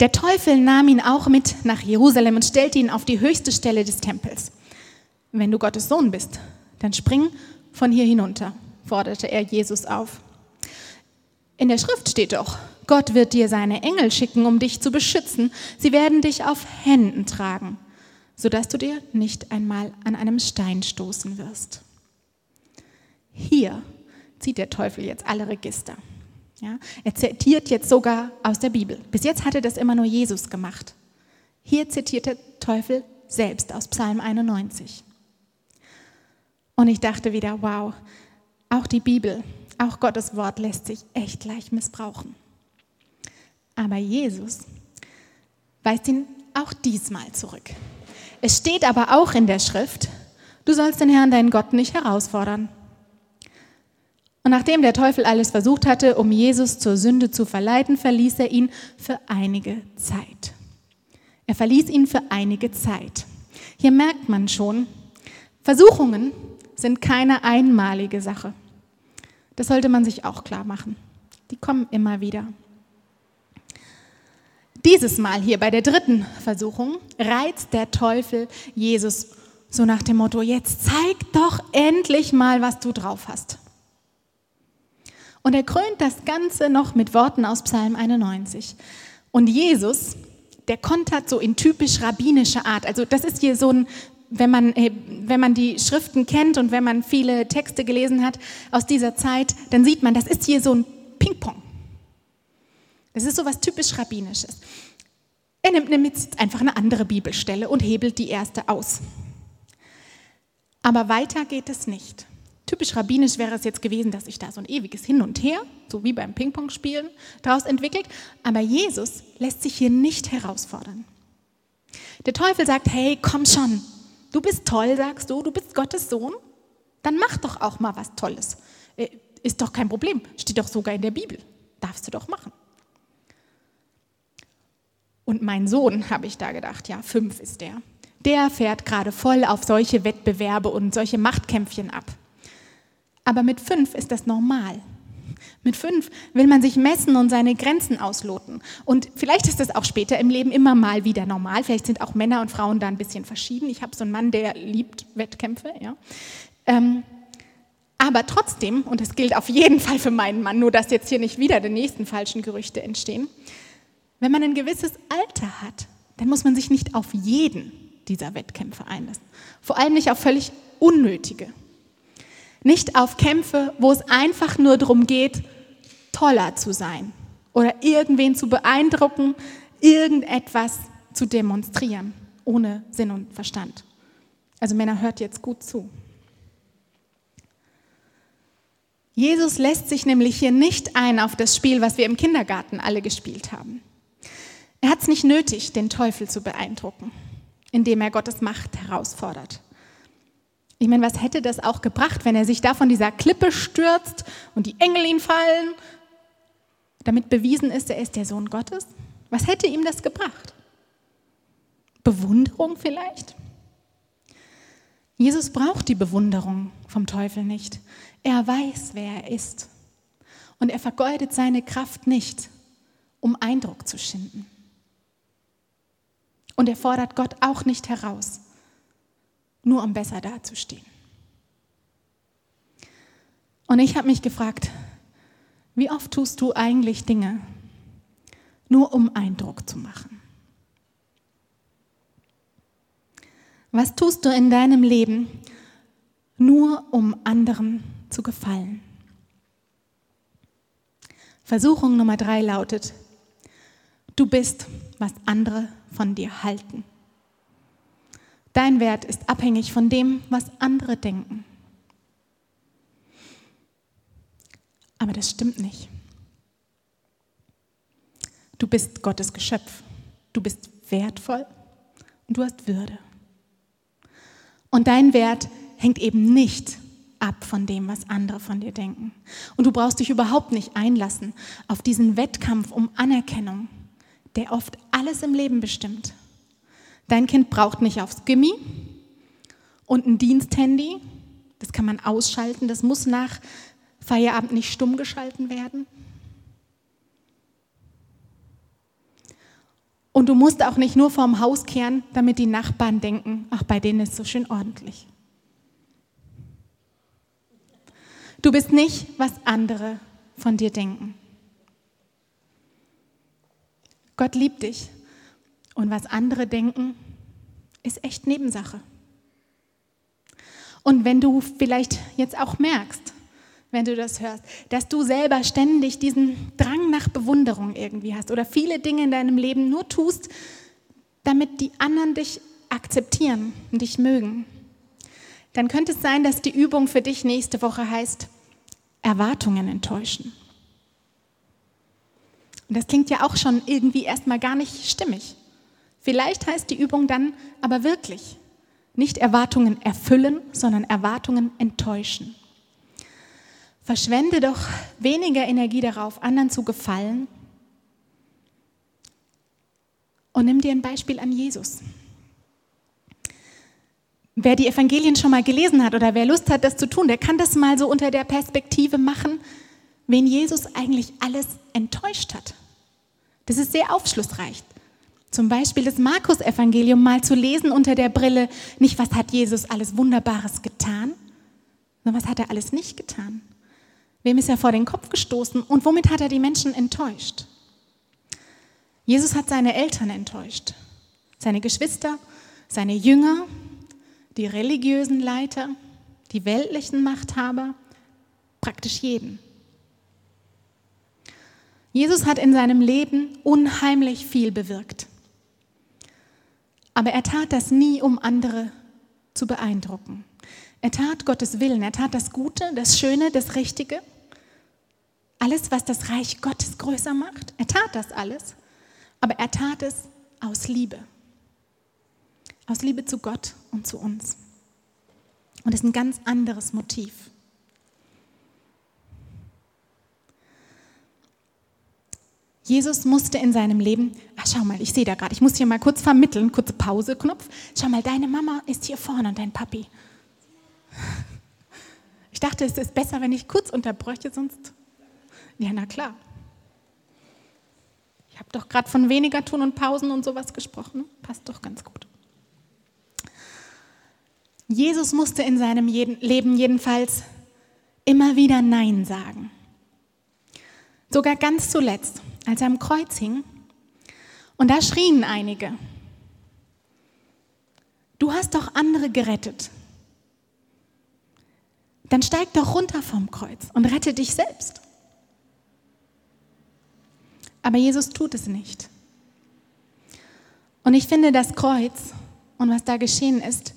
[0.00, 3.84] Der Teufel nahm ihn auch mit nach Jerusalem und stellte ihn auf die höchste Stelle
[3.84, 4.52] des Tempels.
[5.32, 6.38] Wenn du Gottes Sohn bist,
[6.80, 7.28] dann spring
[7.72, 8.52] von hier hinunter,
[8.84, 10.20] forderte er Jesus auf.
[11.56, 15.52] In der Schrift steht doch, Gott wird dir seine Engel schicken, um dich zu beschützen.
[15.78, 17.78] Sie werden dich auf Händen tragen,
[18.36, 21.80] sodass du dir nicht einmal an einem Stein stoßen wirst.
[23.32, 23.82] Hier
[24.38, 25.96] zieht der Teufel jetzt alle Register.
[26.60, 28.98] Ja, er zitiert jetzt sogar aus der Bibel.
[29.10, 30.94] Bis jetzt hatte das immer nur Jesus gemacht.
[31.62, 35.04] Hier zitiert der Teufel selbst aus Psalm 91.
[36.76, 37.92] Und ich dachte wieder, wow,
[38.70, 39.42] auch die Bibel,
[39.78, 42.34] auch Gottes Wort lässt sich echt leicht missbrauchen.
[43.74, 44.60] Aber Jesus
[45.82, 47.70] weist ihn auch diesmal zurück.
[48.40, 50.08] Es steht aber auch in der Schrift,
[50.64, 52.68] du sollst den Herrn, deinen Gott, nicht herausfordern.
[54.46, 58.52] Und nachdem der Teufel alles versucht hatte, um Jesus zur Sünde zu verleiten, verließ er
[58.52, 60.54] ihn für einige Zeit.
[61.48, 63.26] Er verließ ihn für einige Zeit.
[63.76, 64.86] Hier merkt man schon,
[65.64, 66.30] Versuchungen
[66.76, 68.52] sind keine einmalige Sache.
[69.56, 70.94] Das sollte man sich auch klar machen.
[71.50, 72.46] Die kommen immer wieder.
[74.84, 79.26] Dieses Mal hier bei der dritten Versuchung reizt der Teufel Jesus
[79.70, 83.58] So nach dem Motto, jetzt zeig doch endlich mal, was du drauf hast.
[85.46, 88.74] Und er krönt das Ganze noch mit Worten aus Psalm 91.
[89.30, 90.16] Und Jesus,
[90.66, 92.84] der kontert so in typisch rabbinischer Art.
[92.84, 93.86] Also das ist hier so ein,
[94.28, 98.40] wenn man, äh, wenn man die Schriften kennt und wenn man viele Texte gelesen hat
[98.72, 100.84] aus dieser Zeit, dann sieht man, das ist hier so ein
[101.20, 101.62] Ping-Pong.
[103.12, 104.58] Das ist so was typisch rabbinisches.
[105.62, 108.98] Er nimmt nämlich einfach eine andere Bibelstelle und hebelt die erste aus.
[110.82, 112.26] Aber weiter geht es nicht.
[112.66, 115.60] Typisch rabbinisch wäre es jetzt gewesen, dass sich da so ein ewiges Hin und Her,
[115.90, 117.08] so wie beim Ping-Pong-Spielen,
[117.42, 118.08] daraus entwickelt.
[118.42, 121.04] Aber Jesus lässt sich hier nicht herausfordern.
[122.26, 123.80] Der Teufel sagt, hey, komm schon,
[124.32, 126.34] du bist toll, sagst du, du bist Gottes Sohn,
[127.02, 128.56] dann mach doch auch mal was Tolles.
[128.96, 129.08] Äh,
[129.44, 131.38] ist doch kein Problem, steht doch sogar in der Bibel,
[131.78, 132.50] darfst du doch machen.
[135.24, 137.80] Und mein Sohn, habe ich da gedacht, ja, fünf ist der,
[138.24, 142.04] der fährt gerade voll auf solche Wettbewerbe und solche Machtkämpfchen ab.
[143.26, 144.80] Aber mit fünf ist das normal.
[145.62, 148.62] Mit fünf will man sich messen und seine Grenzen ausloten.
[148.84, 151.64] Und vielleicht ist das auch später im Leben immer mal wieder normal.
[151.64, 153.68] Vielleicht sind auch Männer und Frauen da ein bisschen verschieden.
[153.68, 155.72] Ich habe so einen Mann, der liebt Wettkämpfe.
[155.80, 155.96] Ja.
[156.66, 157.02] Ähm,
[157.98, 161.18] aber trotzdem, und das gilt auf jeden Fall für meinen Mann, nur dass jetzt hier
[161.18, 163.28] nicht wieder die nächsten falschen Gerüchte entstehen,
[164.20, 167.72] wenn man ein gewisses Alter hat, dann muss man sich nicht auf jeden
[168.06, 169.22] dieser Wettkämpfe einlassen.
[169.60, 171.48] Vor allem nicht auf völlig unnötige.
[172.66, 175.44] Nicht auf Kämpfe, wo es einfach nur darum geht,
[176.10, 177.12] toller zu sein
[177.52, 179.36] oder irgendwen zu beeindrucken,
[179.80, 180.80] irgendetwas
[181.12, 182.12] zu demonstrieren,
[182.44, 183.84] ohne Sinn und Verstand.
[184.58, 185.88] Also Männer, hört jetzt gut zu.
[189.14, 193.00] Jesus lässt sich nämlich hier nicht ein auf das Spiel, was wir im Kindergarten alle
[193.00, 193.80] gespielt haben.
[194.80, 197.12] Er hat es nicht nötig, den Teufel zu beeindrucken,
[197.70, 199.60] indem er Gottes Macht herausfordert.
[200.78, 204.24] Ich meine, was hätte das auch gebracht, wenn er sich da von dieser Klippe stürzt
[204.54, 205.74] und die Engel ihn fallen,
[207.04, 208.86] damit bewiesen ist, er ist der Sohn Gottes?
[209.30, 210.54] Was hätte ihm das gebracht?
[212.04, 213.34] Bewunderung vielleicht?
[215.16, 217.80] Jesus braucht die Bewunderung vom Teufel nicht.
[218.22, 219.68] Er weiß, wer er ist.
[220.58, 222.50] Und er vergeudet seine Kraft nicht,
[223.20, 224.46] um Eindruck zu schinden.
[226.54, 228.40] Und er fordert Gott auch nicht heraus,
[229.66, 230.84] nur um besser dazustehen.
[233.66, 234.70] Und ich habe mich gefragt,
[235.74, 237.40] wie oft tust du eigentlich Dinge,
[238.68, 240.20] nur um Eindruck zu machen?
[243.72, 245.28] Was tust du in deinem Leben,
[246.38, 248.80] nur um anderen zu gefallen?
[251.42, 252.94] Versuchung Nummer drei lautet,
[254.14, 254.66] du bist,
[254.98, 256.84] was andere von dir halten.
[258.56, 261.44] Dein Wert ist abhängig von dem, was andere denken.
[264.96, 265.90] Aber das stimmt nicht.
[268.56, 269.82] Du bist Gottes Geschöpf.
[270.32, 271.44] Du bist wertvoll
[272.28, 272.98] und du hast Würde.
[274.70, 276.78] Und dein Wert hängt eben nicht
[277.18, 279.12] ab von dem, was andere von dir denken.
[279.58, 281.34] Und du brauchst dich überhaupt nicht einlassen
[281.68, 283.68] auf diesen Wettkampf um Anerkennung,
[284.34, 286.14] der oft alles im Leben bestimmt.
[287.08, 288.52] Dein Kind braucht nicht aufs Gimmi
[289.86, 291.00] und ein Diensthandy.
[291.58, 292.68] Das kann man ausschalten.
[292.68, 293.40] Das muss nach
[294.00, 295.86] Feierabend nicht stumm geschalten werden.
[300.12, 303.80] Und du musst auch nicht nur vorm Haus kehren, damit die Nachbarn denken, ach, bei
[303.80, 305.06] denen ist es so schön ordentlich.
[308.40, 310.00] Du bist nicht, was andere
[310.38, 311.14] von dir denken.
[314.16, 314.88] Gott liebt dich.
[315.76, 316.96] Und was andere denken,
[317.82, 318.80] ist echt Nebensache.
[320.82, 323.12] Und wenn du vielleicht jetzt auch merkst,
[323.72, 328.46] wenn du das hörst, dass du selber ständig diesen Drang nach Bewunderung irgendwie hast oder
[328.46, 330.30] viele Dinge in deinem Leben nur tust,
[331.24, 334.46] damit die anderen dich akzeptieren und dich mögen,
[335.52, 338.28] dann könnte es sein, dass die Übung für dich nächste Woche heißt,
[339.02, 340.32] Erwartungen enttäuschen.
[342.68, 345.36] Und das klingt ja auch schon irgendwie erstmal gar nicht stimmig.
[346.06, 348.36] Vielleicht heißt die Übung dann aber wirklich
[348.94, 352.36] nicht Erwartungen erfüllen, sondern Erwartungen enttäuschen.
[353.82, 354.68] Verschwende doch
[355.00, 357.26] weniger Energie darauf, anderen zu gefallen.
[360.32, 361.80] Und nimm dir ein Beispiel an Jesus.
[364.36, 367.18] Wer die Evangelien schon mal gelesen hat oder wer Lust hat, das zu tun, der
[367.18, 369.40] kann das mal so unter der Perspektive machen,
[370.06, 372.54] wen Jesus eigentlich alles enttäuscht hat.
[373.46, 374.62] Das ist sehr aufschlussreich.
[375.30, 378.48] Zum Beispiel das Markus-Evangelium mal zu lesen unter der Brille,
[378.78, 381.12] nicht was hat Jesus alles Wunderbares getan,
[382.02, 383.42] sondern was hat er alles nicht getan.
[384.22, 387.46] Wem ist er vor den Kopf gestoßen und womit hat er die Menschen enttäuscht?
[389.04, 390.74] Jesus hat seine Eltern enttäuscht,
[391.38, 392.18] seine Geschwister,
[392.68, 393.46] seine Jünger,
[394.36, 395.68] die religiösen Leiter,
[396.32, 397.74] die weltlichen Machthaber,
[398.60, 399.38] praktisch jeden.
[401.92, 405.06] Jesus hat in seinem Leben unheimlich viel bewirkt.
[406.96, 408.72] Aber er tat das nie, um andere
[409.34, 410.24] zu beeindrucken.
[410.80, 414.00] Er tat Gottes Willen, er tat das Gute, das Schöne, das Richtige.
[415.38, 417.52] Alles, was das Reich Gottes größer macht.
[417.58, 418.54] Er tat das alles,
[419.20, 420.04] aber er tat es
[420.40, 420.98] aus Liebe.
[422.66, 424.38] Aus Liebe zu Gott und zu uns.
[425.64, 427.12] Und es ist ein ganz anderes Motiv.
[432.66, 435.66] Jesus musste in seinem Leben, ach schau mal, ich sehe da gerade, ich muss hier
[435.66, 437.48] mal kurz vermitteln, kurze Pause, Knopf.
[437.78, 439.86] Schau mal, deine Mama ist hier vorne und dein Papi.
[442.32, 444.72] Ich dachte, es ist besser, wenn ich kurz unterbräuche, sonst.
[445.58, 446.16] Ja, na klar.
[448.30, 451.04] Ich habe doch gerade von weniger tun und Pausen und sowas gesprochen.
[451.22, 452.08] Passt doch ganz gut.
[454.66, 457.22] Jesus musste in seinem Leben jedenfalls
[458.04, 459.52] immer wieder Nein sagen.
[461.10, 463.44] Sogar ganz zuletzt, als er am Kreuz hing.
[464.56, 465.72] Und da schrien einige,
[468.18, 469.70] du hast doch andere gerettet.
[472.08, 474.80] Dann steig doch runter vom Kreuz und rette dich selbst.
[477.62, 478.88] Aber Jesus tut es nicht.
[480.84, 482.12] Und ich finde, das Kreuz
[482.58, 483.74] und was da geschehen ist,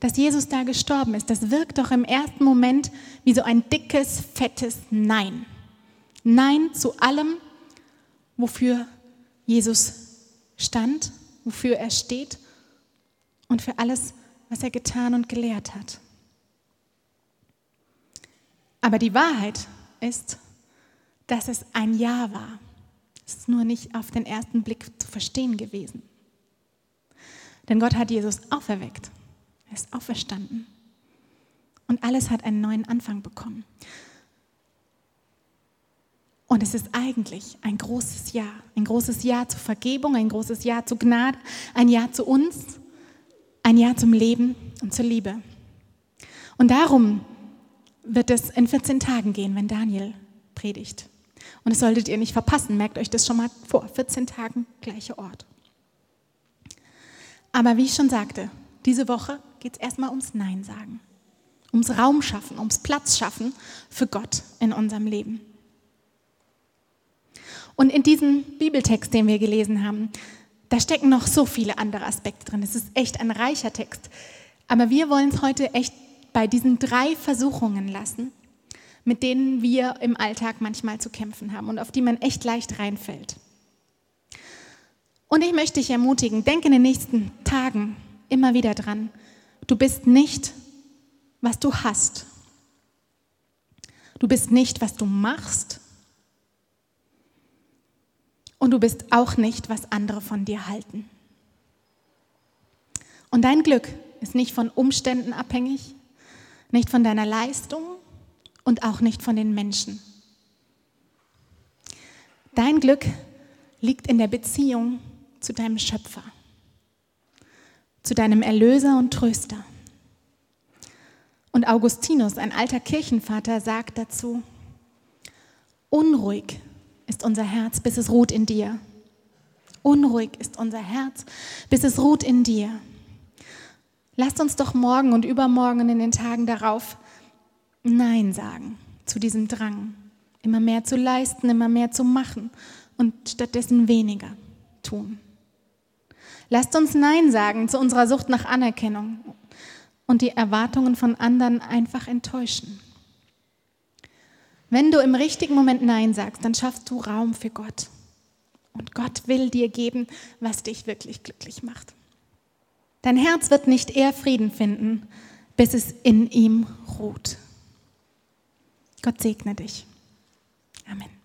[0.00, 2.90] dass Jesus da gestorben ist, das wirkt doch im ersten Moment
[3.22, 5.46] wie so ein dickes, fettes Nein.
[6.24, 7.36] Nein zu allem,
[8.40, 8.86] wofür
[9.46, 9.94] Jesus
[10.56, 11.12] stand,
[11.44, 12.38] wofür er steht
[13.48, 14.14] und für alles,
[14.48, 16.00] was er getan und gelehrt hat.
[18.80, 19.66] Aber die Wahrheit
[20.00, 20.38] ist,
[21.26, 22.58] dass es ein Ja war.
[23.26, 26.02] Es ist nur nicht auf den ersten Blick zu verstehen gewesen.
[27.68, 29.10] Denn Gott hat Jesus auferweckt.
[29.68, 30.66] Er ist auferstanden.
[31.86, 33.64] Und alles hat einen neuen Anfang bekommen.
[36.50, 40.84] Und es ist eigentlich ein großes Ja, ein großes Ja zur Vergebung, ein großes Ja
[40.84, 41.38] zur Gnade,
[41.74, 42.80] ein Ja zu uns,
[43.62, 45.36] ein Ja zum Leben und zur Liebe.
[46.58, 47.20] Und darum
[48.02, 50.12] wird es in 14 Tagen gehen, wenn Daniel
[50.56, 51.08] predigt.
[51.62, 53.86] Und das solltet ihr nicht verpassen, merkt euch das schon mal vor.
[53.86, 55.46] 14 Tagen, gleicher Ort.
[57.52, 58.50] Aber wie ich schon sagte,
[58.86, 60.98] diese Woche geht es erstmal ums Nein sagen,
[61.72, 63.52] ums Raum schaffen, ums Platz schaffen
[63.88, 65.42] für Gott in unserem Leben.
[67.80, 70.10] Und in diesem Bibeltext, den wir gelesen haben,
[70.68, 72.62] da stecken noch so viele andere Aspekte drin.
[72.62, 74.10] Es ist echt ein reicher Text.
[74.68, 75.94] Aber wir wollen es heute echt
[76.34, 78.32] bei diesen drei Versuchungen lassen,
[79.06, 82.78] mit denen wir im Alltag manchmal zu kämpfen haben und auf die man echt leicht
[82.78, 83.36] reinfällt.
[85.28, 87.96] Und ich möchte dich ermutigen, denke in den nächsten Tagen
[88.28, 89.08] immer wieder dran,
[89.66, 90.52] du bist nicht,
[91.40, 92.26] was du hast.
[94.18, 95.80] Du bist nicht, was du machst.
[98.70, 101.10] Und du bist auch nicht, was andere von dir halten.
[103.32, 103.88] Und dein Glück
[104.20, 105.96] ist nicht von Umständen abhängig,
[106.70, 107.82] nicht von deiner Leistung
[108.62, 110.00] und auch nicht von den Menschen.
[112.54, 113.06] Dein Glück
[113.80, 115.00] liegt in der Beziehung
[115.40, 116.22] zu deinem Schöpfer,
[118.04, 119.64] zu deinem Erlöser und Tröster.
[121.50, 124.44] Und Augustinus, ein alter Kirchenvater, sagt dazu,
[125.88, 126.60] unruhig
[127.10, 128.78] ist unser Herz, bis es ruht in dir.
[129.82, 131.26] Unruhig ist unser Herz,
[131.68, 132.70] bis es ruht in dir.
[134.16, 136.96] Lasst uns doch morgen und übermorgen und in den Tagen darauf
[137.82, 139.94] Nein sagen zu diesem Drang,
[140.42, 142.50] immer mehr zu leisten, immer mehr zu machen
[142.96, 144.30] und stattdessen weniger
[144.82, 145.18] tun.
[146.48, 149.20] Lasst uns Nein sagen zu unserer Sucht nach Anerkennung
[150.06, 152.80] und die Erwartungen von anderen einfach enttäuschen.
[154.70, 157.88] Wenn du im richtigen Moment Nein sagst, dann schaffst du Raum für Gott.
[158.72, 160.06] Und Gott will dir geben,
[160.38, 161.94] was dich wirklich glücklich macht.
[163.02, 165.08] Dein Herz wird nicht eher Frieden finden,
[165.56, 166.66] bis es in ihm
[166.98, 167.36] ruht.
[169.02, 169.86] Gott segne dich.
[170.88, 171.19] Amen.